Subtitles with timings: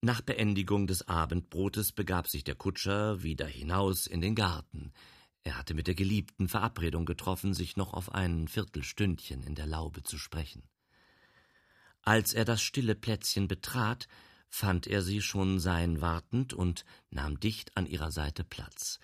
[0.00, 4.92] Nach Beendigung des Abendbrotes begab sich der Kutscher wieder hinaus in den Garten.
[5.42, 10.04] Er hatte mit der Geliebten Verabredung getroffen, sich noch auf ein Viertelstündchen in der Laube
[10.04, 10.62] zu sprechen.
[12.02, 14.06] Als er das stille Plätzchen betrat,
[14.48, 19.00] fand er sie schon sein wartend und nahm dicht an ihrer Seite Platz.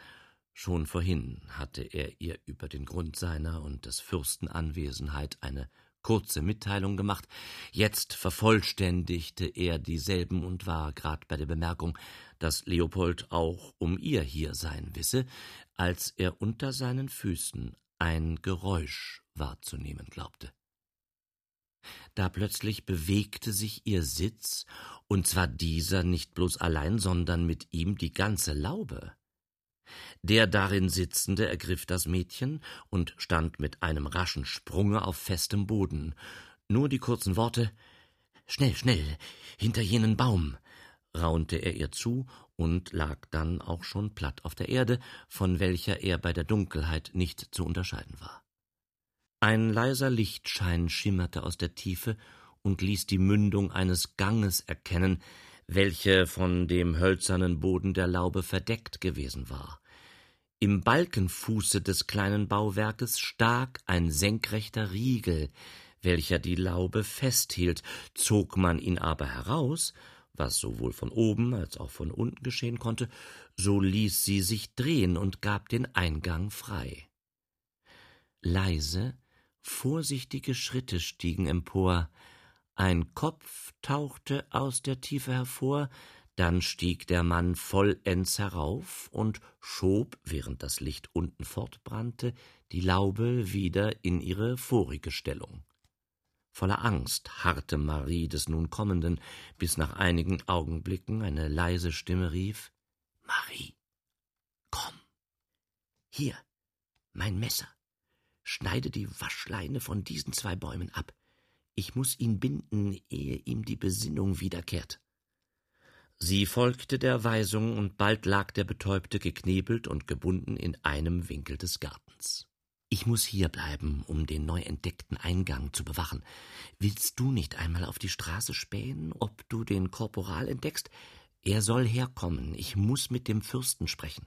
[0.53, 5.69] Schon vorhin hatte er ihr über den Grund seiner und des Fürsten Anwesenheit eine
[6.05, 7.27] kurze Mitteilung gemacht,
[7.73, 11.98] jetzt vervollständigte er dieselben und war grad bei der Bemerkung,
[12.38, 15.27] dass Leopold auch um ihr hier sein wisse,
[15.74, 20.52] als er unter seinen Füßen ein Geräusch wahrzunehmen glaubte.
[22.15, 24.66] Da plötzlich bewegte sich ihr Sitz,
[25.09, 29.15] und zwar dieser nicht bloß allein, sondern mit ihm die ganze Laube.
[30.23, 36.15] Der darin Sitzende ergriff das Mädchen und stand mit einem raschen Sprunge auf festem Boden.
[36.69, 37.70] Nur die kurzen Worte
[38.47, 39.16] Schnell, schnell,
[39.59, 40.57] hinter jenen Baum,
[41.16, 42.27] raunte er ihr zu
[42.57, 47.10] und lag dann auch schon platt auf der Erde, von welcher er bei der Dunkelheit
[47.15, 48.45] nicht zu unterscheiden war.
[49.40, 52.16] Ein leiser Lichtschein schimmerte aus der Tiefe
[52.62, 55.23] und ließ die Mündung eines Ganges erkennen,
[55.66, 59.80] welche von dem hölzernen Boden der Laube verdeckt gewesen war.
[60.60, 65.50] Im Balkenfuße des kleinen Bauwerkes stak ein senkrechter Riegel,
[66.00, 67.82] welcher die Laube festhielt,
[68.15, 69.94] zog man ihn aber heraus,
[70.34, 73.09] was sowohl von oben als auch von unten geschehen konnte,
[73.56, 77.09] so ließ sie sich drehen und gab den Eingang frei.
[78.43, 79.16] Leise,
[79.60, 82.10] vorsichtige Schritte stiegen empor,
[82.75, 85.89] ein Kopf tauchte aus der Tiefe hervor,
[86.37, 92.34] dann stieg der Mann vollends herauf und schob, während das Licht unten fortbrannte,
[92.72, 95.62] die Laube wieder in ihre vorige Stellung.
[96.50, 99.21] Voller Angst harrte Marie des nun Kommenden,
[99.59, 102.72] bis nach einigen Augenblicken eine leise Stimme rief
[103.27, 103.77] Marie,
[104.71, 104.95] komm.
[106.11, 106.37] Hier,
[107.12, 107.69] mein Messer.
[108.43, 111.15] Schneide die Waschleine von diesen zwei Bäumen ab.
[111.75, 115.01] Ich muss ihn binden, ehe ihm die Besinnung wiederkehrt.
[116.19, 121.59] Sie folgte der Weisung, und bald lag der Betäubte geknebelt und gebunden in einem Winkel
[121.59, 122.47] des Gartens.
[122.89, 126.23] Ich muss hier bleiben, um den neu entdeckten Eingang zu bewachen.
[126.79, 130.91] Willst du nicht einmal auf die Straße spähen, ob du den Korporal entdeckst?
[131.43, 134.27] Er soll herkommen, ich muss mit dem Fürsten sprechen.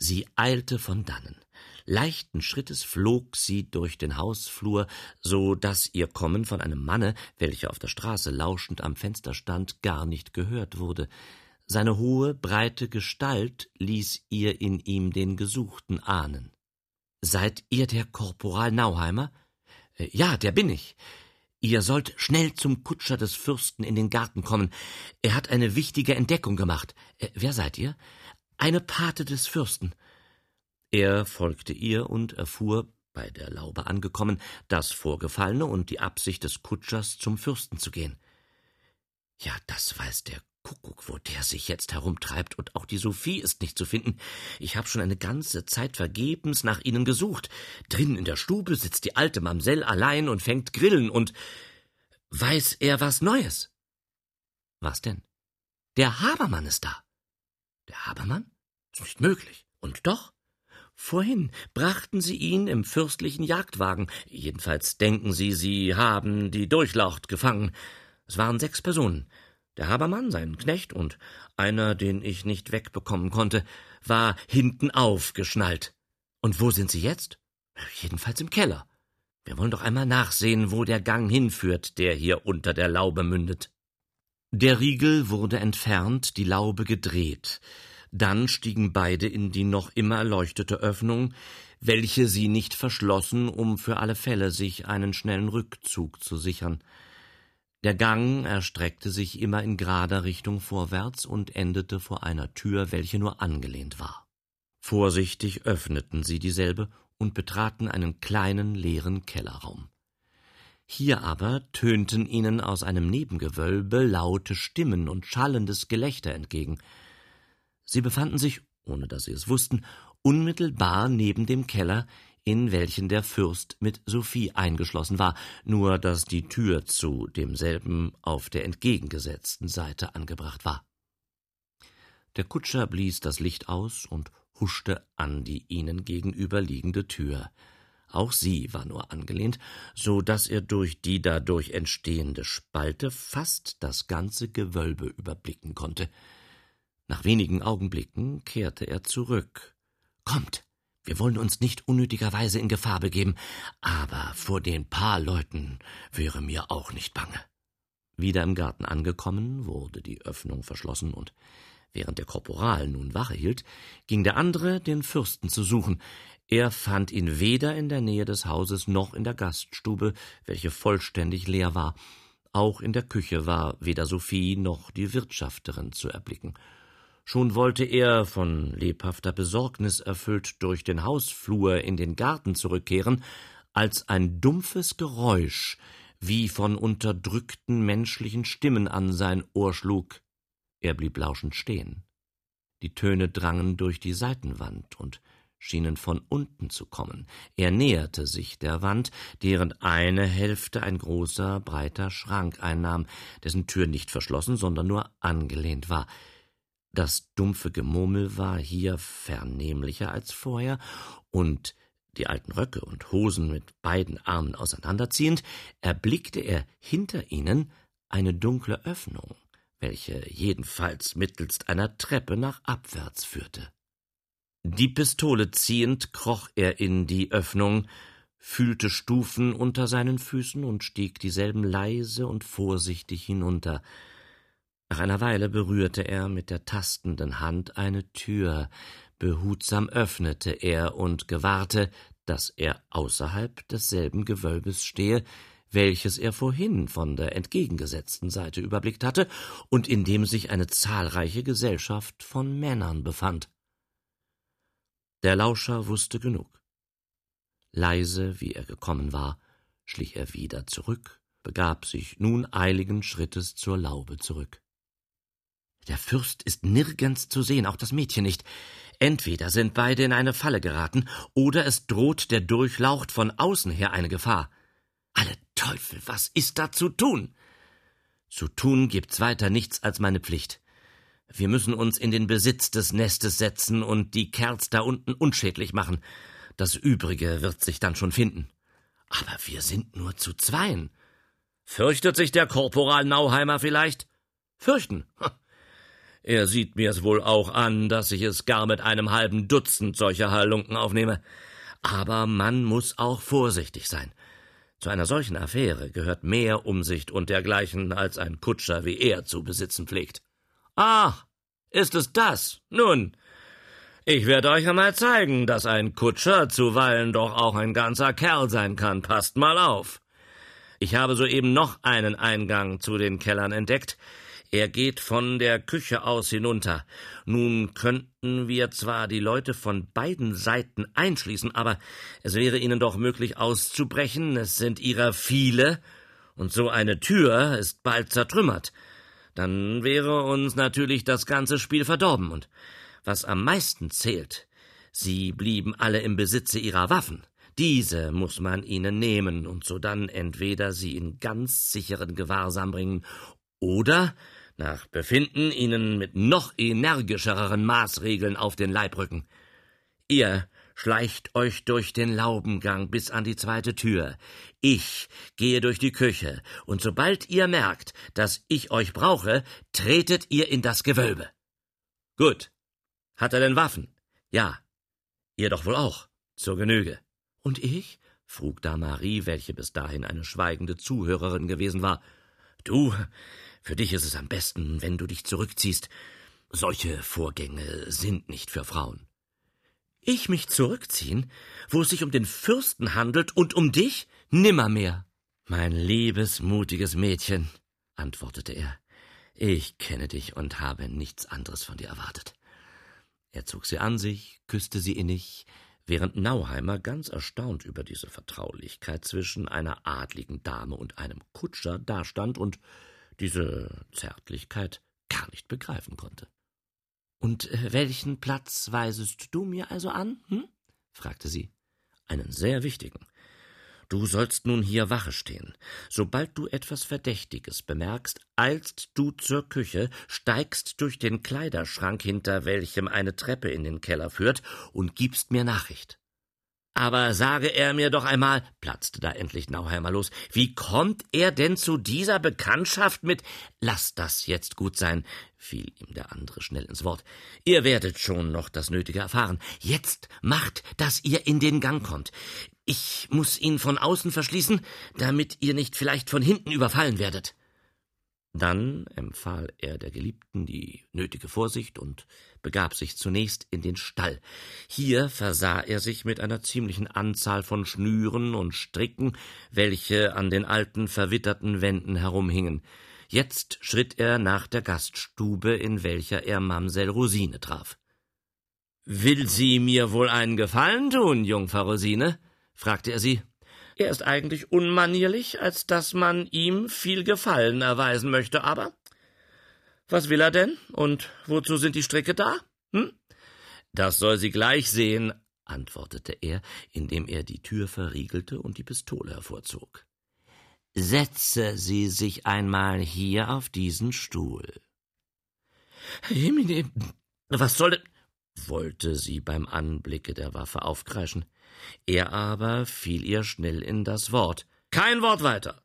[0.00, 1.36] Sie eilte von dannen.
[1.84, 4.86] Leichten Schrittes flog sie durch den Hausflur,
[5.20, 9.82] so dass ihr Kommen von einem Manne, welcher auf der Straße lauschend am Fenster stand,
[9.82, 11.08] gar nicht gehört wurde.
[11.66, 16.52] Seine hohe, breite Gestalt ließ ihr in ihm den Gesuchten ahnen.
[17.20, 19.32] Seid ihr der Korporal Nauheimer?
[19.94, 20.94] Äh, ja, der bin ich.
[21.60, 24.70] Ihr sollt schnell zum Kutscher des Fürsten in den Garten kommen.
[25.22, 26.94] Er hat eine wichtige Entdeckung gemacht.
[27.18, 27.96] Äh, wer seid ihr?
[28.58, 29.94] Eine Pate des Fürsten.
[30.90, 36.62] Er folgte ihr und erfuhr, bei der Laube angekommen, das Vorgefallene und die Absicht des
[36.62, 38.16] Kutschers, zum Fürsten zu gehen.
[39.40, 43.62] Ja, das weiß der Kuckuck, wo der sich jetzt herumtreibt, und auch die Sophie ist
[43.62, 44.18] nicht zu finden.
[44.58, 47.48] Ich habe schon eine ganze Zeit vergebens nach ihnen gesucht.
[47.88, 51.32] Drinnen in der Stube sitzt die alte Mamsell allein und fängt Grillen, und
[52.30, 53.72] weiß er was Neues?
[54.80, 55.22] Was denn?
[55.96, 57.02] Der Habermann ist da.
[57.88, 58.50] Der Habermann?
[58.92, 59.66] Ist nicht möglich.
[59.80, 60.32] Und doch?
[60.94, 64.08] Vorhin brachten Sie ihn im fürstlichen Jagdwagen.
[64.26, 67.70] Jedenfalls denken Sie, Sie haben die Durchlaucht gefangen.
[68.26, 69.28] Es waren sechs Personen.
[69.76, 71.18] Der Habermann, sein Knecht und
[71.56, 73.64] einer, den ich nicht wegbekommen konnte,
[74.04, 75.94] war hinten aufgeschnallt.
[76.40, 77.38] Und wo sind Sie jetzt?
[78.02, 78.88] Jedenfalls im Keller.
[79.44, 83.70] Wir wollen doch einmal nachsehen, wo der Gang hinführt, der hier unter der Laube mündet.
[84.50, 87.60] Der Riegel wurde entfernt, die Laube gedreht.
[88.12, 91.34] Dann stiegen beide in die noch immer erleuchtete Öffnung,
[91.80, 96.82] welche sie nicht verschlossen, um für alle Fälle sich einen schnellen Rückzug zu sichern.
[97.84, 103.18] Der Gang erstreckte sich immer in gerader Richtung vorwärts und endete vor einer Tür, welche
[103.18, 104.26] nur angelehnt war.
[104.80, 106.88] Vorsichtig öffneten sie dieselbe
[107.18, 109.90] und betraten einen kleinen leeren Kellerraum.
[110.90, 116.78] Hier aber tönten ihnen aus einem Nebengewölbe laute Stimmen und schallendes Gelächter entgegen.
[117.84, 119.84] Sie befanden sich, ohne dass sie es wussten,
[120.22, 122.06] unmittelbar neben dem Keller,
[122.42, 128.48] in welchen der Fürst mit Sophie eingeschlossen war, nur dass die Tür zu demselben auf
[128.48, 130.86] der entgegengesetzten Seite angebracht war.
[132.36, 137.50] Der Kutscher blies das Licht aus und huschte an die ihnen gegenüberliegende Tür.
[138.10, 139.58] Auch sie war nur angelehnt,
[139.94, 146.08] so dass er durch die dadurch entstehende Spalte fast das ganze Gewölbe überblicken konnte.
[147.06, 149.74] Nach wenigen Augenblicken kehrte er zurück.
[150.24, 150.64] Kommt,
[151.04, 153.34] wir wollen uns nicht unnötigerweise in Gefahr begeben,
[153.80, 155.78] aber vor den paar Leuten
[156.12, 157.40] wäre mir auch nicht bange.
[158.18, 161.32] Wieder im Garten angekommen, wurde die Öffnung verschlossen und
[161.92, 163.64] während der Korporal nun Wache hielt,
[164.06, 166.02] ging der andere den Fürsten zu suchen.
[166.50, 170.14] Er fand ihn weder in der Nähe des Hauses noch in der Gaststube,
[170.46, 171.94] welche vollständig leer war.
[172.52, 176.54] Auch in der Küche war weder Sophie noch die Wirtschafterin zu erblicken.
[177.26, 183.22] Schon wollte er, von lebhafter Besorgnis erfüllt, durch den Hausflur in den Garten zurückkehren,
[183.74, 185.76] als ein dumpfes Geräusch,
[186.18, 190.22] wie von unterdrückten menschlichen Stimmen an sein Ohr schlug.
[190.80, 192.04] Er blieb lauschend stehen.
[192.80, 195.20] Die Töne drangen durch die Seitenwand und
[195.58, 197.26] schienen von unten zu kommen.
[197.56, 199.10] Er näherte sich der Wand,
[199.42, 203.06] deren eine Hälfte ein großer, breiter Schrank einnahm,
[203.44, 206.06] dessen Tür nicht verschlossen, sondern nur angelehnt war.
[206.92, 210.78] Das dumpfe Gemurmel war hier vernehmlicher als vorher,
[211.30, 211.74] und
[212.16, 215.42] die alten Röcke und Hosen mit beiden Armen auseinanderziehend,
[215.80, 217.70] erblickte er hinter ihnen
[218.08, 219.36] eine dunkle Öffnung,
[219.80, 223.68] welche jedenfalls mittelst einer Treppe nach abwärts führte.
[224.76, 227.86] Die Pistole ziehend kroch er in die Öffnung,
[228.36, 233.82] fühlte Stufen unter seinen Füßen und stieg dieselben leise und vorsichtig hinunter.
[234.90, 238.68] Nach einer Weile berührte er mit der tastenden Hand eine Tür,
[239.18, 241.90] behutsam öffnete er und gewahrte,
[242.26, 245.24] dass er außerhalb desselben Gewölbes stehe,
[245.70, 249.28] welches er vorhin von der entgegengesetzten Seite überblickt hatte
[249.70, 253.48] und in dem sich eine zahlreiche Gesellschaft von Männern befand.
[255.24, 256.62] Der Lauscher wusste genug.
[257.72, 259.40] Leise, wie er gekommen war,
[259.84, 264.62] schlich er wieder zurück, begab sich nun eiligen Schrittes zur Laube zurück.
[265.88, 268.44] Der Fürst ist nirgends zu sehen, auch das Mädchen nicht.
[269.00, 273.92] Entweder sind beide in eine Falle geraten, oder es droht der Durchlaucht von außen her
[273.92, 274.50] eine Gefahr.
[275.14, 277.34] Alle Teufel, was ist da zu tun?
[278.28, 280.60] Zu tun gibt's weiter nichts als meine Pflicht.
[281.32, 285.72] Wir müssen uns in den Besitz des Nestes setzen und die Kerls da unten unschädlich
[285.72, 285.98] machen.
[286.56, 288.48] Das Übrige wird sich dann schon finden.
[289.10, 290.90] Aber wir sind nur zu zweien.
[291.64, 294.08] Fürchtet sich der Korporal Nauheimer vielleicht?
[294.56, 295.04] Fürchten?
[296.22, 300.30] Er sieht mir's wohl auch an, dass ich es gar mit einem halben Dutzend solcher
[300.30, 301.22] Halunken aufnehme.
[301.82, 304.12] Aber man muss auch vorsichtig sein.
[304.80, 309.42] Zu einer solchen Affäre gehört mehr Umsicht und dergleichen, als ein Kutscher wie er zu
[309.42, 310.22] besitzen pflegt.
[310.80, 311.26] Ach,
[311.72, 312.60] ist es das?
[312.70, 313.16] Nun,
[314.04, 318.76] ich werde euch einmal zeigen, dass ein Kutscher zuweilen doch auch ein ganzer Kerl sein
[318.76, 319.02] kann.
[319.02, 320.00] Passt mal auf.
[320.78, 323.98] Ich habe soeben noch einen Eingang zu den Kellern entdeckt.
[324.52, 326.86] Er geht von der Küche aus hinunter.
[327.24, 331.80] Nun könnten wir zwar die Leute von beiden Seiten einschließen, aber
[332.22, 334.36] es wäre ihnen doch möglich auszubrechen.
[334.36, 335.80] Es sind ihrer viele,
[336.36, 338.72] und so eine Tür ist bald zertrümmert
[339.38, 342.48] dann wäre uns natürlich das ganze Spiel verdorben, und
[343.04, 344.48] was am meisten zählt,
[344.90, 347.22] sie blieben alle im Besitze ihrer Waffen.
[347.56, 353.04] Diese muss man ihnen nehmen und sodann entweder sie in ganz sicheren Gewahrsam bringen
[353.60, 354.16] oder
[354.56, 359.28] nach Befinden ihnen mit noch energischeren Maßregeln auf den Leib rücken.
[360.08, 360.48] Ihr
[360.78, 364.16] schleicht euch durch den Laubengang bis an die zweite Tür.
[364.60, 369.42] Ich gehe durch die Küche, und sobald ihr merkt, dass ich euch brauche,
[369.72, 371.28] tretet ihr in das Gewölbe.
[372.16, 372.52] Gut.
[373.16, 373.92] Hat er denn Waffen?
[374.30, 374.60] Ja.
[375.36, 376.08] Ihr doch wohl auch.
[376.36, 377.00] Zur Genüge.
[377.42, 377.98] Und ich?
[378.24, 382.00] frug da Marie, welche bis dahin eine schweigende Zuhörerin gewesen war.
[382.62, 382.94] Du,
[383.62, 385.88] für dich ist es am besten, wenn du dich zurückziehst.
[386.50, 389.07] Solche Vorgänge sind nicht für Frauen.
[390.10, 391.30] Ich mich zurückziehen,
[391.68, 394.08] wo es sich um den Fürsten handelt und um dich?
[394.30, 395.04] Nimmermehr.
[395.44, 397.50] Mein liebes, mutiges Mädchen,
[397.94, 398.74] antwortete er,
[399.34, 402.32] ich kenne dich und habe nichts anderes von dir erwartet.
[403.32, 405.44] Er zog sie an sich, küsste sie innig,
[405.84, 412.38] während Nauheimer ganz erstaunt über diese Vertraulichkeit zwischen einer adligen Dame und einem Kutscher dastand
[412.38, 412.58] und
[413.20, 416.28] diese Zärtlichkeit gar nicht begreifen konnte.
[417.18, 420.22] Und äh, welchen Platz weisest du mir also an?
[420.28, 420.48] Hm?
[420.92, 421.50] fragte sie.
[422.06, 423.00] Einen sehr wichtigen.
[423.88, 425.56] Du sollst nun hier Wache stehen.
[425.88, 432.86] Sobald du etwas Verdächtiges bemerkst, eilst du zur Küche, steigst durch den Kleiderschrank, hinter welchem
[432.86, 435.97] eine Treppe in den Keller führt, und gibst mir Nachricht.
[436.74, 441.56] Aber sage er mir doch einmal, platzte da endlich Nauheimer los, wie kommt er denn
[441.56, 443.22] zu dieser Bekanntschaft mit
[443.60, 445.04] Lass das jetzt gut sein,
[445.36, 447.02] fiel ihm der andere schnell ins Wort.
[447.44, 449.40] Ihr werdet schon noch das Nötige erfahren.
[449.60, 452.12] Jetzt macht, dass ihr in den Gang kommt.
[452.64, 454.60] Ich muss ihn von außen verschließen,
[454.96, 457.34] damit ihr nicht vielleicht von hinten überfallen werdet.
[458.34, 462.06] Dann empfahl er der Geliebten die nötige Vorsicht und
[462.42, 464.20] begab sich zunächst in den Stall.
[464.68, 469.16] Hier versah er sich mit einer ziemlichen Anzahl von Schnüren und Stricken,
[469.50, 472.62] welche an den alten verwitterten Wänden herumhingen.
[473.08, 477.78] Jetzt schritt er nach der Gaststube, in welcher er Mamsell Rosine traf.
[478.84, 482.18] Will sie mir wohl einen Gefallen tun, Jungfer Rosine?
[482.54, 483.22] fragte er sie.
[483.76, 488.72] Er ist eigentlich unmanierlich, als dass man ihm viel Gefallen erweisen möchte, aber
[489.88, 490.56] was will er denn?
[490.72, 492.36] Und wozu sind die Stricke da?
[492.72, 492.92] Hm?
[493.72, 495.12] Das soll sie gleich sehen,
[495.44, 496.42] antwortete er,
[496.72, 499.84] indem er die Tür verriegelte und die Pistole hervorzog.
[500.74, 504.46] Setze Sie sich einmal hier auf diesen Stuhl.
[506.08, 506.70] Jemine,
[507.28, 507.82] was soll denn?
[508.46, 511.24] wollte sie beim Anblicke der Waffe aufkreischen.
[511.86, 514.46] Er aber fiel ihr schnell in das Wort.
[514.70, 515.62] Kein Wort weiter.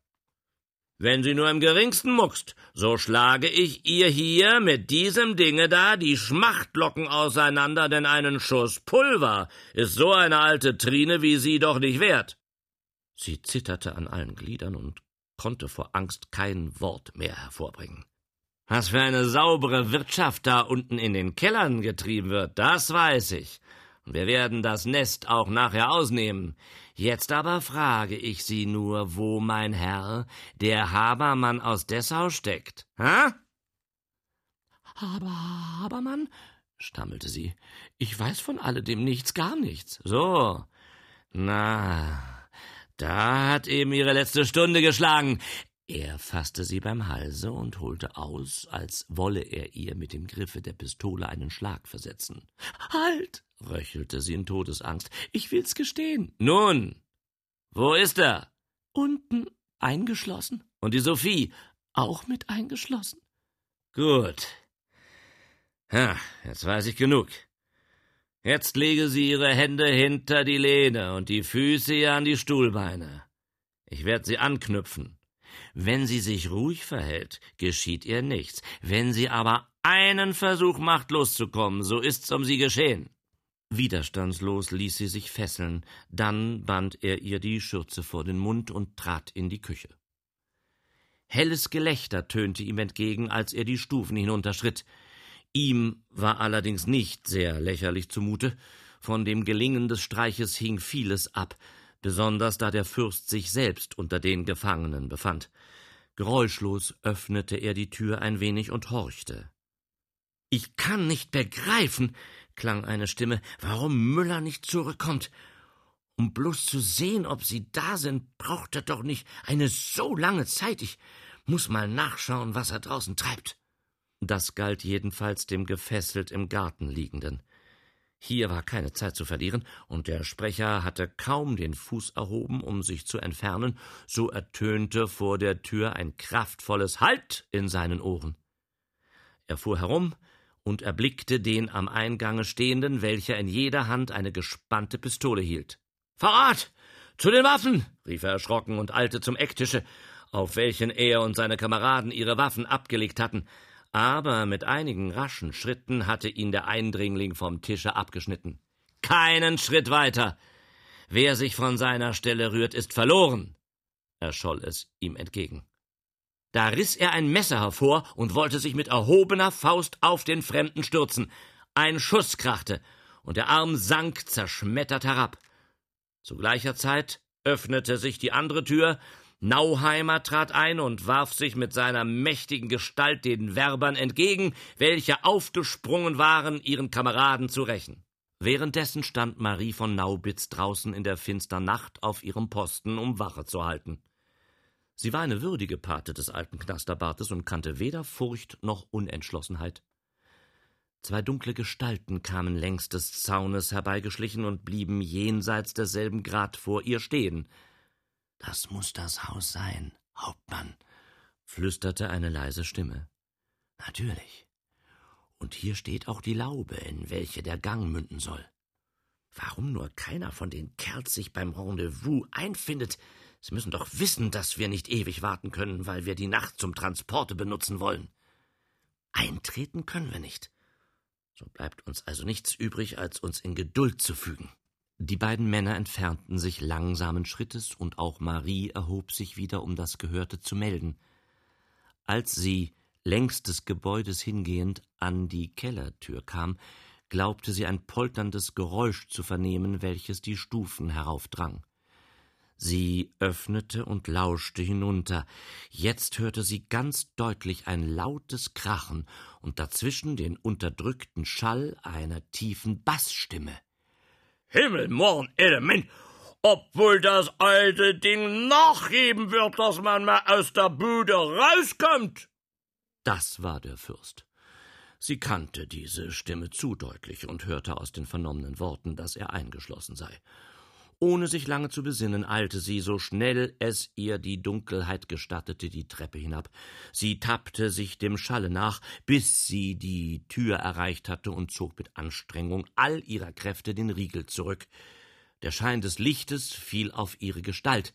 [1.03, 5.97] Wenn sie nur im geringsten muckst, so schlage ich ihr hier mit diesem Dinge da
[5.97, 11.79] die Schmachtlocken auseinander, denn einen Schuss Pulver ist so eine alte Trine wie sie doch
[11.79, 12.37] nicht wert.
[13.17, 15.01] Sie zitterte an allen Gliedern und
[15.35, 18.05] konnte vor Angst kein Wort mehr hervorbringen.
[18.67, 23.59] Was für eine saubere Wirtschaft da unten in den Kellern getrieben wird, das weiß ich.
[24.05, 26.55] Wir werden das Nest auch nachher ausnehmen.
[26.93, 32.85] Jetzt aber frage ich Sie nur, wo mein Herr, der Habermann aus Dessau, steckt.
[32.97, 33.33] Ha?
[34.95, 36.29] Aber Habermann?
[36.77, 37.55] stammelte sie.
[37.97, 39.99] Ich weiß von alledem nichts, gar nichts.
[40.03, 40.63] So.
[41.31, 42.43] Na,
[42.97, 45.39] da hat eben Ihre letzte Stunde geschlagen.
[45.87, 50.61] Er fasste sie beim Halse und holte aus, als wolle er ihr mit dem Griffe
[50.61, 52.47] der Pistole einen Schlag versetzen.
[52.89, 53.43] Halt!
[53.69, 55.09] Röchelte sie in Todesangst.
[55.31, 56.33] Ich will's gestehen.
[56.37, 56.95] Nun,
[57.71, 58.51] wo ist er?
[58.91, 59.47] Unten
[59.79, 60.63] eingeschlossen.
[60.79, 61.51] Und die Sophie
[61.93, 63.21] auch mit eingeschlossen.
[63.93, 64.47] Gut.
[65.91, 67.29] Ja, jetzt weiß ich genug.
[68.43, 73.23] Jetzt lege sie ihre Hände hinter die Lehne und die Füße ihr an die Stuhlbeine.
[73.85, 75.17] Ich werde sie anknüpfen.
[75.73, 78.61] Wenn sie sich ruhig verhält, geschieht ihr nichts.
[78.81, 83.09] Wenn sie aber einen Versuch macht, loszukommen, so ist's um sie geschehen.
[83.77, 88.97] Widerstandslos ließ sie sich fesseln, dann band er ihr die Schürze vor den Mund und
[88.97, 89.89] trat in die Küche.
[91.27, 94.85] Helles Gelächter tönte ihm entgegen, als er die Stufen hinunterschritt.
[95.51, 98.55] Ihm war allerdings nicht sehr lächerlich zumute,
[98.99, 101.57] von dem Gelingen des Streiches hing vieles ab,
[102.01, 105.49] besonders da der Fürst sich selbst unter den Gefangenen befand.
[106.15, 109.49] Geräuschlos öffnete er die Tür ein wenig und horchte.
[110.49, 112.15] Ich kann nicht begreifen,
[112.55, 115.31] klang eine Stimme, warum Müller nicht zurückkommt.
[116.15, 120.45] Um bloß zu sehen, ob Sie da sind, braucht er doch nicht eine so lange
[120.45, 120.81] Zeit.
[120.81, 120.99] Ich
[121.45, 123.57] muss mal nachschauen, was er draußen treibt.
[124.19, 127.43] Das galt jedenfalls dem gefesselt im Garten liegenden.
[128.19, 132.81] Hier war keine Zeit zu verlieren, und der Sprecher hatte kaum den Fuß erhoben, um
[132.81, 138.37] sich zu entfernen, so ertönte vor der Tür ein kraftvolles Halt in seinen Ohren.
[139.47, 140.15] Er fuhr herum
[140.63, 145.79] und erblickte den am Eingange stehenden, welcher in jeder Hand eine gespannte Pistole hielt.
[146.17, 146.71] Verrat!
[147.17, 147.85] Zu den Waffen!
[148.07, 149.83] rief er erschrocken und eilte zum Ecktische,
[150.31, 153.45] auf welchen er und seine Kameraden ihre Waffen abgelegt hatten
[153.93, 158.59] aber mit einigen raschen Schritten hatte ihn der Eindringling vom Tische abgeschnitten.
[159.03, 160.37] Keinen Schritt weiter.
[161.09, 163.55] Wer sich von seiner Stelle rührt, ist verloren,
[164.19, 165.63] erscholl es ihm entgegen.
[166.53, 170.83] Da riß er ein Messer hervor und wollte sich mit erhobener Faust auf den Fremden
[170.83, 171.31] stürzen.
[171.73, 172.79] Ein Schuss krachte,
[173.23, 175.39] und der Arm sank zerschmettert herab.
[176.21, 178.99] Zu gleicher Zeit öffnete sich die andere Tür,
[179.39, 186.17] Nauheimer trat ein und warf sich mit seiner mächtigen Gestalt den Werbern entgegen, welche aufgesprungen
[186.17, 188.05] waren, ihren Kameraden zu rächen.
[188.39, 193.43] Währenddessen stand Marie von Naubitz draußen in der finstern Nacht auf ihrem Posten, um Wache
[193.43, 194.01] zu halten.
[194.95, 199.83] Sie war eine würdige Pate des alten Knasterbartes und kannte weder Furcht noch Unentschlossenheit.
[201.01, 207.01] Zwei dunkle Gestalten kamen längs des Zaunes herbeigeschlichen und blieben jenseits desselben grad vor ihr
[207.01, 207.49] stehen.
[208.39, 210.75] Das muss das Haus sein, Hauptmann,
[211.43, 213.09] flüsterte eine leise Stimme.
[213.79, 214.47] Natürlich.
[215.39, 218.45] Und hier steht auch die Laube, in welche der Gang münden soll.
[219.35, 222.97] Warum nur keiner von den Kerls sich beim Rendezvous einfindet?
[223.45, 226.73] Sie müssen doch wissen, dass wir nicht ewig warten können, weil wir die Nacht zum
[226.75, 228.07] Transporte benutzen wollen.
[229.11, 230.49] Eintreten können wir nicht.
[231.35, 234.49] So bleibt uns also nichts übrig, als uns in Geduld zu fügen.
[234.97, 239.97] Die beiden Männer entfernten sich langsamen Schrittes, und auch Marie erhob sich wieder, um das
[239.97, 240.97] Gehörte zu melden.
[242.05, 242.73] Als sie,
[243.03, 246.57] längs des Gebäudes hingehend, an die Kellertür kam,
[247.09, 251.65] glaubte sie ein polterndes Geräusch zu vernehmen, welches die Stufen heraufdrang.
[252.55, 255.25] Sie öffnete und lauschte hinunter.
[255.69, 259.07] Jetzt hörte sie ganz deutlich ein lautes Krachen
[259.41, 263.57] und dazwischen den unterdrückten Schall einer tiefen Bassstimme.
[264.47, 265.87] Himmelmorn, Element!
[266.45, 272.29] Obwohl das alte Ding nachgeben wird, dass man mal aus der Bude rauskommt!
[273.03, 274.25] Das war der Fürst.
[274.99, 279.95] Sie kannte diese Stimme zu deutlich und hörte aus den vernommenen Worten, dass er eingeschlossen
[279.97, 280.21] sei.
[281.03, 285.85] Ohne sich lange zu besinnen, eilte sie, so schnell es ihr die Dunkelheit gestattete, die
[285.85, 286.47] Treppe hinab.
[286.93, 291.89] Sie tappte sich dem Schalle nach, bis sie die Tür erreicht hatte und zog mit
[291.95, 294.65] Anstrengung all ihrer Kräfte den Riegel zurück.
[295.41, 297.93] Der Schein des Lichtes fiel auf ihre Gestalt.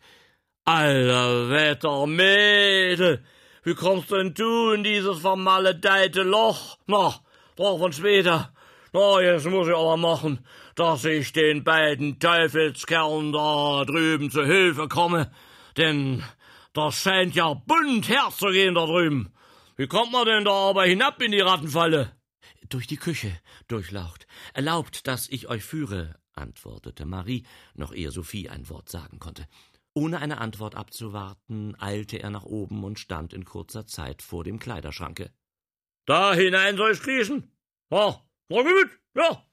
[0.66, 3.24] Alter Wettermädel!
[3.62, 6.76] Wie kommst denn du in dieses vermaledeite Loch?
[6.86, 7.18] Na,
[7.56, 8.52] und später.
[8.92, 10.38] Na, jetzt muss ich aber machen
[10.78, 15.32] dass ich den beiden Teufelskerlen da drüben zu Hilfe komme,
[15.76, 16.22] denn
[16.72, 19.32] das scheint ja bunt herzugehen da drüben.
[19.76, 22.12] Wie kommt man denn da aber hinab in die Rattenfalle?
[22.68, 24.28] Durch die Küche, durchlaucht.
[24.54, 29.48] Erlaubt, dass ich euch führe, antwortete Marie, noch ehe Sophie ein Wort sagen konnte.
[29.94, 34.60] Ohne eine Antwort abzuwarten, eilte er nach oben und stand in kurzer Zeit vor dem
[34.60, 35.32] Kleiderschranke.
[36.06, 37.50] Da hinein soll ich kriechen?
[37.90, 39.44] Ja, na gut, ja,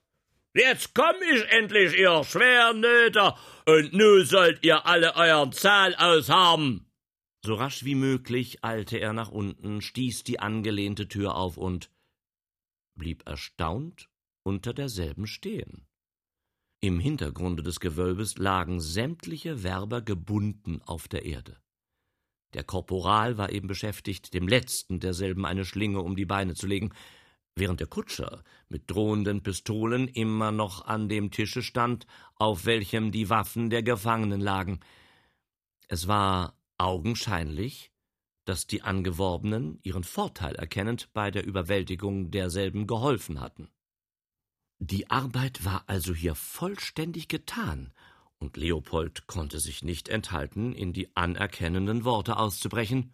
[0.56, 6.90] Jetzt komm ich endlich, ihr Schwernöter, und nu sollt ihr alle euren Zahl aushaben.
[7.46, 11.92] So rasch wie möglich eilte er nach unten, stieß die angelehnte Tür auf und
[12.96, 14.10] blieb erstaunt
[14.44, 15.88] unter derselben stehen.
[16.79, 21.58] Im Hintergrunde des Gewölbes lagen sämtliche Werber gebunden auf der Erde.
[22.53, 26.94] Der Korporal war eben beschäftigt, dem letzten derselben eine Schlinge um die Beine zu legen,
[27.55, 33.29] während der Kutscher mit drohenden Pistolen immer noch an dem Tische stand, auf welchem die
[33.29, 34.81] Waffen der Gefangenen lagen.
[35.87, 37.91] Es war augenscheinlich,
[38.44, 43.70] dass die Angeworbenen, ihren Vorteil erkennend, bei der Überwältigung derselben geholfen hatten.
[44.79, 47.94] Die Arbeit war also hier vollständig getan,
[48.37, 53.13] und Leopold konnte sich nicht enthalten, in die anerkennenden Worte auszubrechen.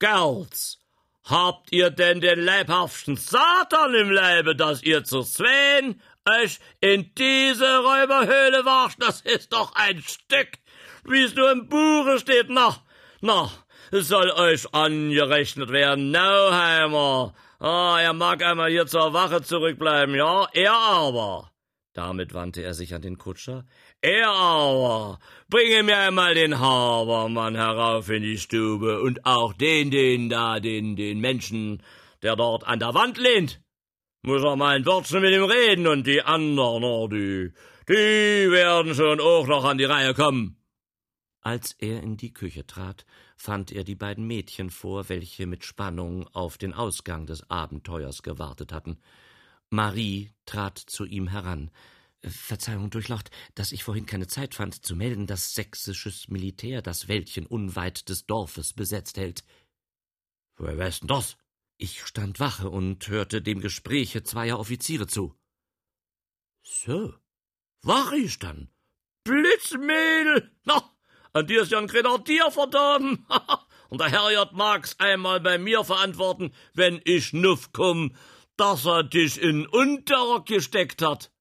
[0.00, 0.81] Gerls,
[1.24, 7.78] Habt ihr denn den leibhaften Satan im Leibe, dass ihr zu Sven euch in diese
[7.78, 9.00] Räuberhöhle warscht?
[9.00, 10.58] Das ist doch ein Stück,
[11.04, 12.46] wie es nur im Buche steht.
[12.48, 12.76] Na,
[13.20, 13.50] na,
[13.92, 17.34] soll euch angerechnet werden, Nauheimer.
[17.60, 21.52] Ah, er mag einmal hier zur Wache zurückbleiben, ja, er aber.
[21.92, 23.64] Damit wandte er sich an den Kutscher.
[24.04, 30.28] Er aber, bringe mir einmal den Habermann herauf in die Stube und auch den, den
[30.28, 31.80] da, den, den Menschen,
[32.20, 33.62] der dort an der Wand lehnt.
[34.22, 37.52] Muss er mal ein Wörtchen mit ihm reden und die anderen, oh, die,
[37.88, 40.56] die werden schon auch noch an die Reihe kommen.
[41.40, 46.26] Als er in die Küche trat, fand er die beiden Mädchen vor, welche mit Spannung
[46.32, 48.98] auf den Ausgang des Abenteuers gewartet hatten.
[49.70, 51.70] Marie trat zu ihm heran.
[52.24, 57.46] Verzeihung, Durchlaucht, dass ich vorhin keine Zeit fand, zu melden, dass sächsisches Militär das Wäldchen
[57.46, 59.44] unweit des Dorfes besetzt hält.
[60.56, 61.36] Woher weißt denn das?
[61.78, 65.34] Ich stand Wache und hörte dem Gespräche zweier Offiziere zu.
[66.62, 67.14] So,
[67.82, 68.70] wach ich dann?
[69.24, 70.52] Blitzmädel!
[70.64, 70.90] Na,
[71.32, 73.26] an dir ist ja ein Grenadier verdorben!
[73.88, 78.14] und der Herrjot mag's einmal bei mir verantworten, wenn ich nuff komm,
[78.56, 81.32] dass er dich in Unterrock gesteckt hat.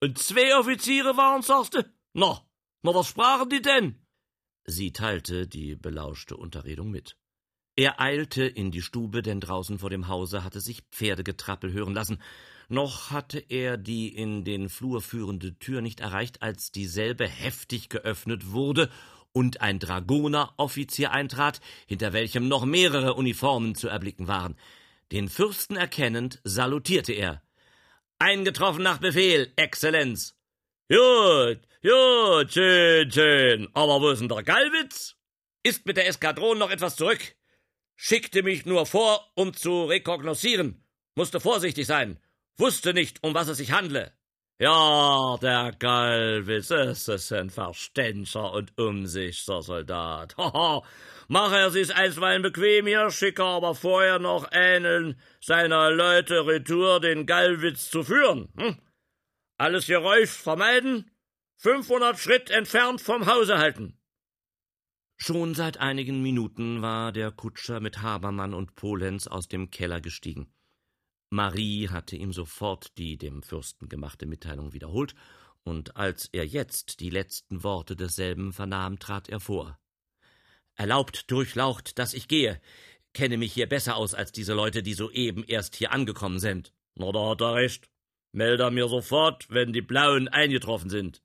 [0.00, 1.74] Und zwei Offiziere waren, sagst?
[2.14, 2.42] Na,
[2.82, 3.96] na, was sprachen die denn?
[4.64, 7.16] Sie teilte die belauschte Unterredung mit.
[7.76, 12.20] Er eilte in die Stube, denn draußen vor dem Hause hatte sich Pferdegetrappel hören lassen.
[12.68, 18.52] Noch hatte er die in den Flur führende Tür nicht erreicht, als dieselbe heftig geöffnet
[18.52, 18.90] wurde
[19.32, 24.56] und ein Dragoneroffizier eintrat, hinter welchem noch mehrere Uniformen zu erblicken waren.
[25.12, 27.42] Den Fürsten erkennend, salutierte er.
[28.22, 30.36] Eingetroffen nach Befehl, Exzellenz.
[30.90, 33.68] Gut, gut, schön, schön.
[33.72, 35.16] Aber wo ist denn der Gallwitz?
[35.62, 37.34] Ist mit der Eskadron noch etwas zurück?
[37.96, 40.84] Schickte mich nur vor, um zu rekognoszieren.
[41.14, 42.20] Musste vorsichtig sein.
[42.58, 44.12] Wusste nicht, um was es sich handle.
[44.62, 50.36] Ja, der Galvis ist ein verständiger und umsichtiger Soldat.
[50.36, 50.82] Haha,
[51.28, 57.24] mach er sich einstweilen bequem hier, schicke aber vorher noch einen seiner Leute retour, den
[57.24, 58.52] Gallwitz zu führen.
[58.58, 58.76] Hm?
[59.56, 61.10] Alles Geräusch vermeiden,
[61.56, 63.98] 500 Schritt entfernt vom Hause halten.
[65.16, 70.52] Schon seit einigen Minuten war der Kutscher mit Habermann und Polenz aus dem Keller gestiegen.
[71.30, 75.14] Marie hatte ihm sofort die dem Fürsten gemachte Mitteilung wiederholt,
[75.62, 79.78] und als er jetzt die letzten Worte desselben vernahm, trat er vor.
[80.74, 82.60] Erlaubt, Durchlaucht, dass ich gehe.
[83.12, 86.72] Kenne mich hier besser aus als diese Leute, die soeben erst hier angekommen sind.
[86.94, 87.90] Na, da hat er recht.
[88.32, 91.22] Melde mir sofort, wenn die Blauen eingetroffen sind.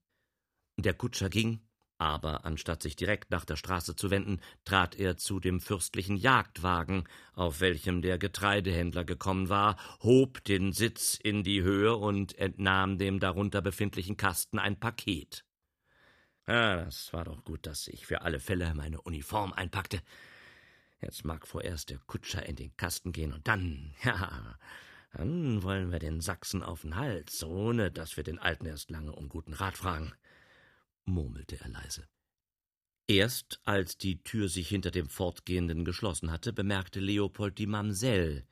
[0.77, 1.64] Der Kutscher ging,
[1.97, 7.07] aber anstatt sich direkt nach der Straße zu wenden, trat er zu dem fürstlichen Jagdwagen,
[7.33, 13.19] auf welchem der Getreidehändler gekommen war, hob den Sitz in die Höhe und entnahm dem
[13.19, 15.45] darunter befindlichen Kasten ein Paket.
[16.45, 20.01] Ah, das war doch gut, dass ich für alle Fälle meine Uniform einpackte.
[21.01, 24.57] Jetzt mag vorerst der Kutscher in den Kasten gehen und dann, ja,
[25.13, 29.13] dann wollen wir den Sachsen auf den Hals, ohne dass wir den Alten erst lange
[29.13, 30.13] um guten Rat fragen
[31.05, 32.07] murmelte er leise.
[33.07, 38.45] Erst als die Tür sich hinter dem Fortgehenden geschlossen hatte, bemerkte Leopold die Mamsell,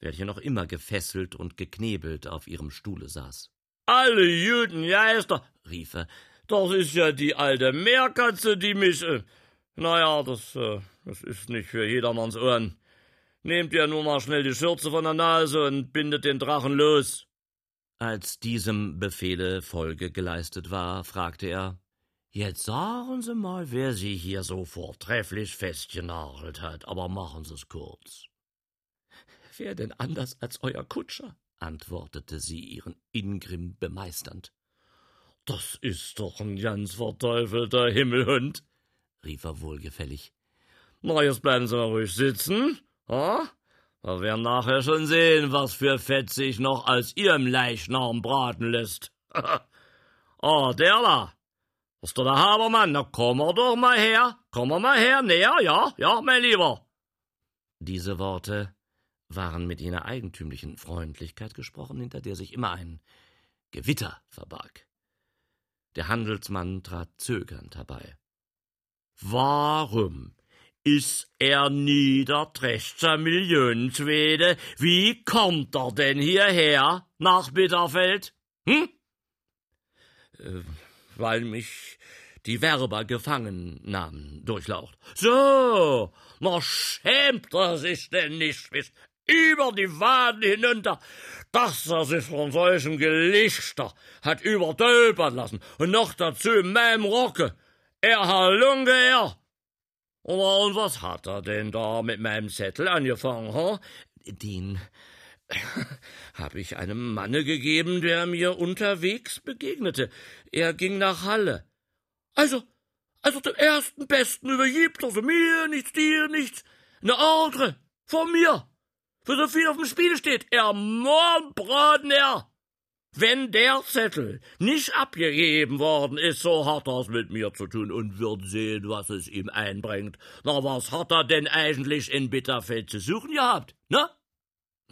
[0.00, 3.50] welche noch immer gefesselt und geknebelt auf ihrem Stuhle saß.
[3.86, 6.08] Alle Jüdengeister, rief er,
[6.48, 9.02] das ist ja die alte Meerkatze, die mich.
[9.02, 9.22] Äh,
[9.76, 12.76] naja, das, äh, das ist nicht für jedermanns Ohren.
[13.44, 17.26] Nehmt ihr nur mal schnell die Schürze von der Nase und bindet den Drachen los.
[17.98, 21.78] Als diesem Befehle Folge geleistet war, fragte er
[22.32, 27.68] Jetzt sagen Sie mal, wer Sie hier so vortrefflich festgenagelt hat, aber machen Sie es
[27.68, 28.26] kurz.
[29.56, 31.36] Wer denn anders als euer Kutscher?
[31.58, 34.52] antwortete sie ihren Ingrimm bemeisternd.
[35.44, 38.64] Das ist doch ein ganz verteufelter Himmelhund,
[39.24, 40.32] rief er wohlgefällig.
[41.02, 43.50] Na, jetzt bleiben Sie mal ruhig sitzen, ha?
[44.02, 49.12] Wir werden nachher schon sehen, was für Fett sich noch aus Ihrem Leichnam braten lässt.
[50.38, 51.32] oh, der da,
[52.02, 55.56] ist doch der Habermann, na komm er doch mal her, komm er mal her, näher,
[55.62, 56.86] ja, ja, mein Lieber.
[57.78, 58.74] Diese Worte
[59.28, 63.00] waren mit jener eigentümlichen Freundlichkeit gesprochen, hinter der sich immer ein
[63.70, 64.86] Gewitter verbarg.
[65.96, 68.16] Der Handelsmann trat zögernd herbei.
[69.20, 70.34] Warum
[70.82, 74.56] ist er niederträchtiger Millionenschwede?
[74.78, 78.34] Wie kommt er denn hierher nach Bitterfeld?
[78.66, 78.88] Hm?
[80.38, 80.62] Äh,
[81.20, 81.98] weil mich
[82.46, 84.96] die Werber gefangen nahmen, durchlaucht.
[85.14, 88.92] So, na schämt er sich denn nicht bis
[89.26, 90.98] über die Waden hinunter,
[91.52, 97.54] dass er sich von solchem Gelichter hat übertölpern lassen und noch dazu in meinem Rocke.
[98.00, 99.36] Er Halunge, er.
[100.22, 103.80] Und was hat er denn da mit meinem Zettel angefangen, ha?
[104.26, 104.80] Den
[106.34, 110.10] habe ich einem Manne gegeben, der mir unterwegs begegnete.
[110.52, 111.64] Er ging nach Halle.
[112.34, 112.62] Also,
[113.22, 116.64] also den ersten Besten übergibt er mir, nichts dir, nichts.
[117.02, 118.66] Ne andere, von mir.
[119.24, 122.50] Für so viel auf dem Spiel steht, er Mornbraten, er.
[123.12, 128.20] Wenn der Zettel nicht abgegeben worden ist, so hat er's mit mir zu tun und
[128.20, 130.16] wird sehen, was es ihm einbringt.
[130.44, 134.08] Na, was hat er denn eigentlich in Bitterfeld zu suchen gehabt, ne?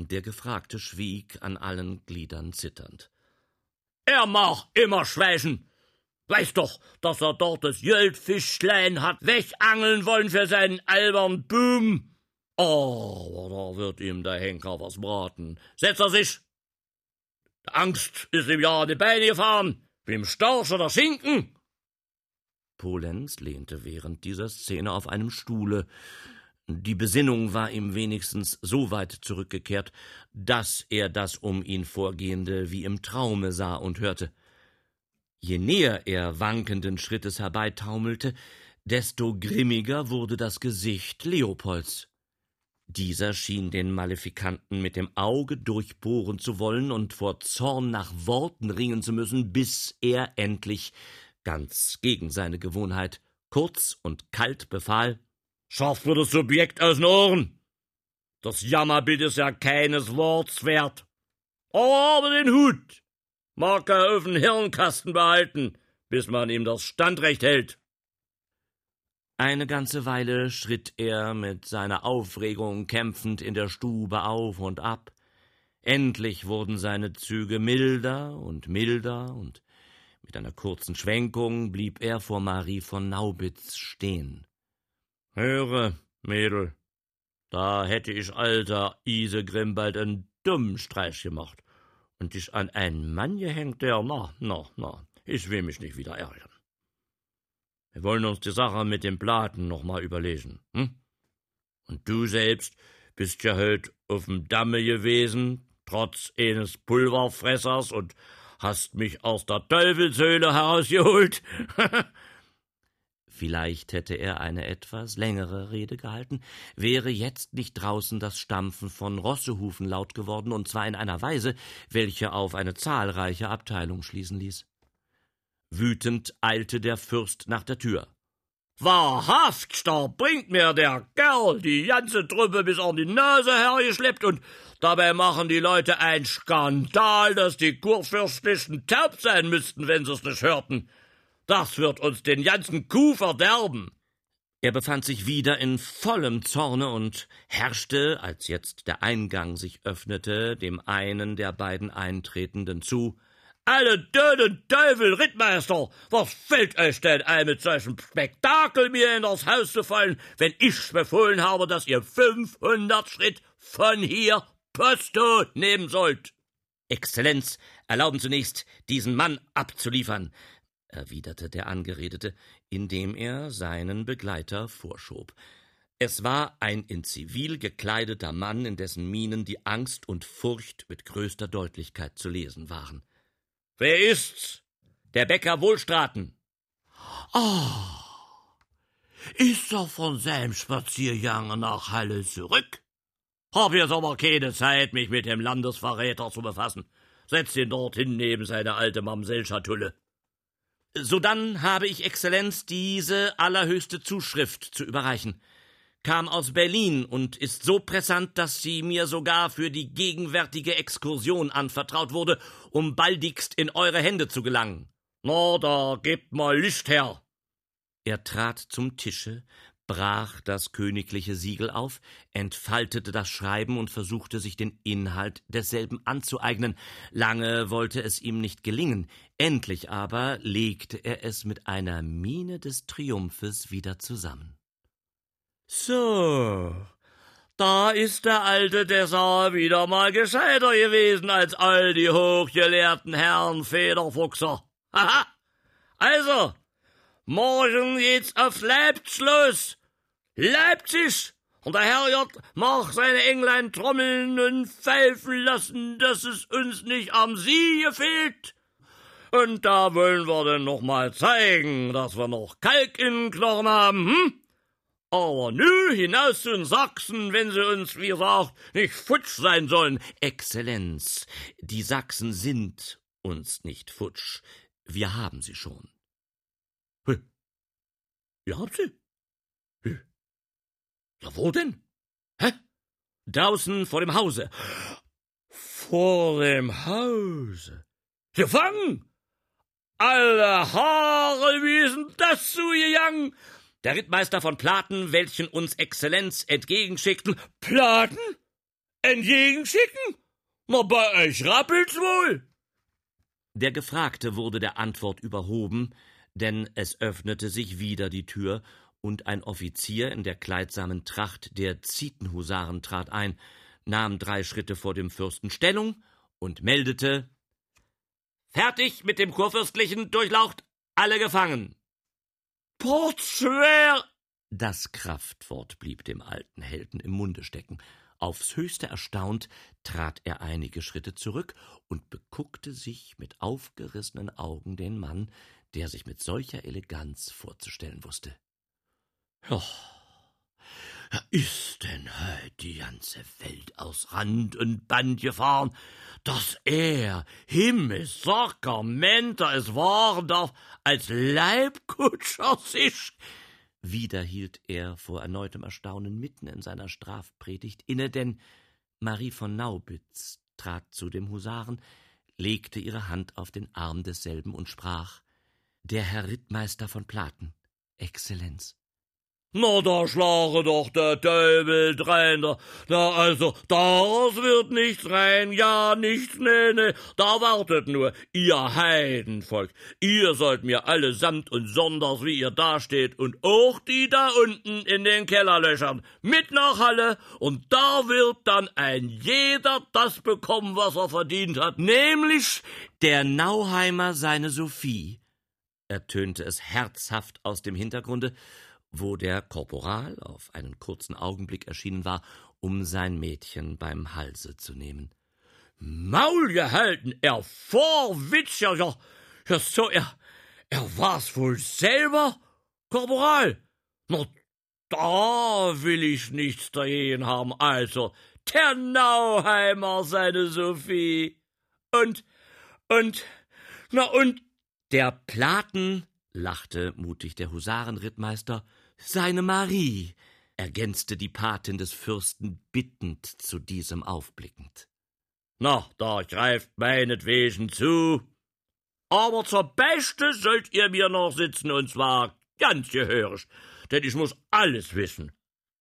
[0.01, 3.11] Der Gefragte schwieg an allen Gliedern zitternd.
[4.05, 5.71] Er mag immer schweigen.
[6.29, 12.15] Weiß doch, dass er dort das Jöldfischlein hat wegangeln wollen für seinen albern Boom.
[12.57, 15.59] Oh, da wird ihm der Henker was braten.
[15.77, 16.41] Setzt er sich.
[17.67, 21.55] Angst ist ihm ja an die Beine gefahren, wie im Storch oder Schinken.
[22.77, 25.87] Polenz lehnte während dieser Szene auf einem Stuhle,
[26.71, 29.91] die Besinnung war ihm wenigstens so weit zurückgekehrt,
[30.35, 34.31] dass er das um ihn Vorgehende wie im Traume sah und hörte.
[35.41, 38.35] Je näher er wankenden Schrittes herbeitaumelte,
[38.85, 42.09] desto grimmiger wurde das Gesicht Leopolds.
[42.87, 48.71] Dieser schien den Malefikanten mit dem Auge durchbohren zu wollen und vor Zorn nach Worten
[48.71, 50.93] ringen zu müssen, bis er endlich,
[51.45, 55.19] ganz gegen seine Gewohnheit, kurz und kalt befahl
[55.69, 57.61] Schafft mir das Subjekt aus den Ohren.
[58.41, 61.07] Das Jammerbild ist ja keines Worts wert.
[61.73, 63.03] Aber den Hut
[63.55, 65.77] mag er auf den Hirnkasten behalten,
[66.09, 67.79] bis man ihm das Standrecht hält.
[69.37, 75.13] Eine ganze Weile schritt er mit seiner Aufregung kämpfend in der Stube auf und ab.
[75.83, 79.63] Endlich wurden seine Züge milder und milder, und
[80.23, 84.48] mit einer kurzen Schwenkung blieb er vor Marie von Naubitz stehen.
[85.39, 86.75] Höre, Mädel,
[87.51, 91.63] da hätte ich alter Isegrim bald einen dummen Streich gemacht
[92.19, 96.19] und dich an einen Mann gehängt, der, na, na, na, ich will mich nicht wieder
[96.19, 96.51] ärgern.
[97.93, 100.97] Wir wollen uns die Sache mit dem Platen noch mal überlesen, hm?
[101.87, 102.77] Und du selbst
[103.15, 108.17] bist ja heut auf'm Damme gewesen, trotz eines Pulverfressers und
[108.59, 111.45] hast mich aus der Teufelshöhle herausgeholt.
[113.39, 116.41] Vielleicht hätte er eine etwas längere Rede gehalten,
[116.75, 121.55] wäre jetzt nicht draußen das Stampfen von Rossehufen laut geworden, und zwar in einer Weise,
[121.89, 124.67] welche auf eine zahlreiche Abteilung schließen ließ.
[125.71, 128.09] Wütend eilte der Fürst nach der Tür.
[128.81, 134.41] Wahrhaft, da bringt mir der Kerl die ganze Truppe bis an die Nase hergeschleppt und
[134.81, 140.43] dabei machen die Leute ein Skandal, dass die Kurfürstlichen taub sein müssten, wenn sie's nicht
[140.43, 140.89] hörten.
[141.49, 143.91] Das wird uns den ganzen Kuh verderben.
[144.61, 150.59] Er befand sich wieder in vollem Zorne und herrschte, als jetzt der Eingang sich öffnete,
[150.59, 153.19] dem einen der beiden Eintretenden zu,
[153.65, 159.47] alle döden Teufel, Rittmeister, was fällt euch denn ein, mit solchem Spektakel mir in das
[159.47, 164.43] Haus zu fallen, wenn ich befohlen habe, dass ihr fünfhundert Schritt von hier
[164.75, 166.35] Posto nehmen sollt?
[166.91, 170.33] Exzellenz, erlauben zunächst, diesen Mann abzuliefern,
[170.89, 172.35] erwiderte der Angeredete,
[172.69, 175.35] indem er seinen Begleiter vorschob.
[175.99, 181.05] Es war ein in Zivil gekleideter Mann, in dessen Mienen die Angst und Furcht mit
[181.05, 183.03] größter Deutlichkeit zu lesen waren.
[183.79, 184.63] Wer ist's?
[185.15, 186.37] Der Bäcker Wohlstraten.
[187.33, 187.99] Ah,
[189.35, 192.83] ist er von seinem Spaziergang nach Halle zurück?
[193.53, 196.89] Hab jetzt aber keine Zeit, mich mit dem Landesverräter zu befassen.
[197.27, 199.95] Setz ihn dorthin neben seine alte Mamsellschatulle.
[201.05, 205.41] Sodann habe ich, Exzellenz, diese allerhöchste Zuschrift zu überreichen
[206.03, 211.51] kam aus Berlin und ist so pressant, dass sie mir sogar für die gegenwärtige Exkursion
[211.51, 212.39] anvertraut wurde,
[212.71, 214.89] um baldigst in eure Hände zu gelangen.
[215.23, 217.23] Na, da gebt mal Licht her.
[218.05, 219.45] Er trat zum Tische,
[219.89, 222.01] brach das königliche Siegel auf,
[222.33, 226.77] entfaltete das Schreiben und versuchte sich den Inhalt desselben anzueignen.
[227.11, 232.87] Lange wollte es ihm nicht gelingen, endlich aber legte er es mit einer Miene des
[232.87, 234.57] Triumphes wieder zusammen.
[235.67, 236.77] So,
[237.57, 244.63] da ist der alte Dessert wieder mal gescheiter gewesen als all die hochgelehrten Herren Federfuchser.
[244.93, 245.27] Haha!
[245.97, 246.55] Also,
[247.25, 249.78] morgen geht's auf los.
[250.41, 251.33] Leipzig!
[251.65, 257.37] Und der Herrgott mag seine Englein trommeln und pfeifen lassen, dass es uns nicht am
[257.37, 258.55] Siege fehlt.
[259.33, 264.07] Und da wollen wir denn noch mal zeigen, dass wir noch Kalk in Knochen haben,
[264.07, 264.41] hm?
[265.11, 269.99] Aber nü, hinaus zu den Sachsen, wenn sie uns, wie gesagt, nicht futsch sein sollen.
[270.21, 271.27] Exzellenz,
[271.61, 274.43] die Sachsen sind uns nicht futsch.
[274.85, 275.89] Wir haben sie schon.
[278.45, 278.93] Ihr habt sie?
[281.23, 281.83] Ja, wo denn?
[282.41, 282.53] Hä?
[283.27, 284.51] Draußen vor dem Hause.
[285.51, 287.85] Vor dem Hause?
[288.35, 289.05] Gefangen?
[289.99, 293.35] Alle Haare, wie ist denn das zugegangen?
[293.85, 297.37] der Rittmeister von Platen, welchen uns Exzellenz entgegenschickten.
[297.61, 298.19] Platen?
[299.03, 300.17] Entgegenschicken?
[300.67, 302.47] Na, bei euch rappelt's wohl.
[303.55, 305.95] Der Gefragte wurde der Antwort überhoben,
[306.35, 308.63] denn es öffnete sich wieder die Tür,
[309.01, 313.39] und ein Offizier in der kleidsamen Tracht der Zietenhusaren trat ein,
[313.85, 316.03] nahm drei Schritte vor dem Fürsten Stellung
[316.39, 317.29] und meldete
[318.51, 321.75] Fertig mit dem Kurfürstlichen Durchlaucht, alle gefangen.
[322.79, 324.05] Portschwer!
[324.51, 327.79] Das Kraftwort blieb dem alten Helden im Munde stecken.
[328.19, 329.49] Aufs höchste erstaunt
[329.85, 331.55] trat er einige Schritte zurück
[331.89, 335.31] und beguckte sich mit aufgerissenen Augen den Mann,
[335.75, 338.35] der sich mit solcher Eleganz vorzustellen wusste.
[339.51, 339.63] Ja,
[341.31, 345.75] ist denn heut die ganze Welt aus Rand und Band gefahren,
[346.23, 350.53] dass er, Himmelssakramente, es wahren darf,
[350.85, 353.13] als Leibkutscher sich.
[353.81, 358.39] Wieder hielt er vor erneutem Erstaunen mitten in seiner Strafpredigt inne, denn
[359.01, 361.81] Marie von Naubitz trat zu dem Husaren,
[362.37, 365.23] legte ihre Hand auf den Arm desselben und sprach
[365.85, 367.55] Der Herr Rittmeister von Platen,
[367.97, 368.77] Exzellenz.
[369.55, 375.97] Na, da schlage doch der Teufel drein, da, da, also, daraus wird nichts rein, ja,
[375.97, 382.39] nichts, nee, nee, da wartet nur, ihr Heidenvolk, ihr sollt mir allesamt und sonders, wie
[382.39, 388.03] ihr dasteht, und auch die da unten in den Kellerlöchern, mit nach Halle, und da
[388.07, 392.63] wird dann ein jeder das bekommen, was er verdient hat, nämlich
[393.01, 395.21] der Nauheimer seine Sophie,
[395.89, 398.35] ertönte es herzhaft aus dem Hintergrunde,
[398.91, 402.23] wo der Korporal auf einen kurzen Augenblick erschienen war,
[402.61, 405.11] um sein Mädchen beim Halse zu nehmen.
[405.79, 408.97] Maul gehalten, er Vorwitz, ja, ja,
[409.49, 410.19] ja, so, er,
[410.71, 412.37] er war's wohl selber,
[412.91, 413.63] Korporal.
[414.09, 414.27] Na,
[414.89, 418.13] da will ich nichts dagegen haben, also,
[418.53, 421.41] der Nauheimer, seine Sophie.
[421.93, 422.25] Und,
[422.89, 423.25] und,
[423.91, 424.43] na und,
[424.91, 428.65] der Platen, lachte mutig der Husarenrittmeister,
[428.99, 430.15] seine Marie,
[430.57, 434.89] ergänzte die Patin des Fürsten bittend zu diesem aufblickend.
[435.61, 438.23] Na, da greift meinetwegen zu.
[439.09, 443.47] Aber zur Beste sollt ihr mir noch sitzen, und zwar ganz gehörig,
[443.91, 445.33] denn ich muss alles wissen.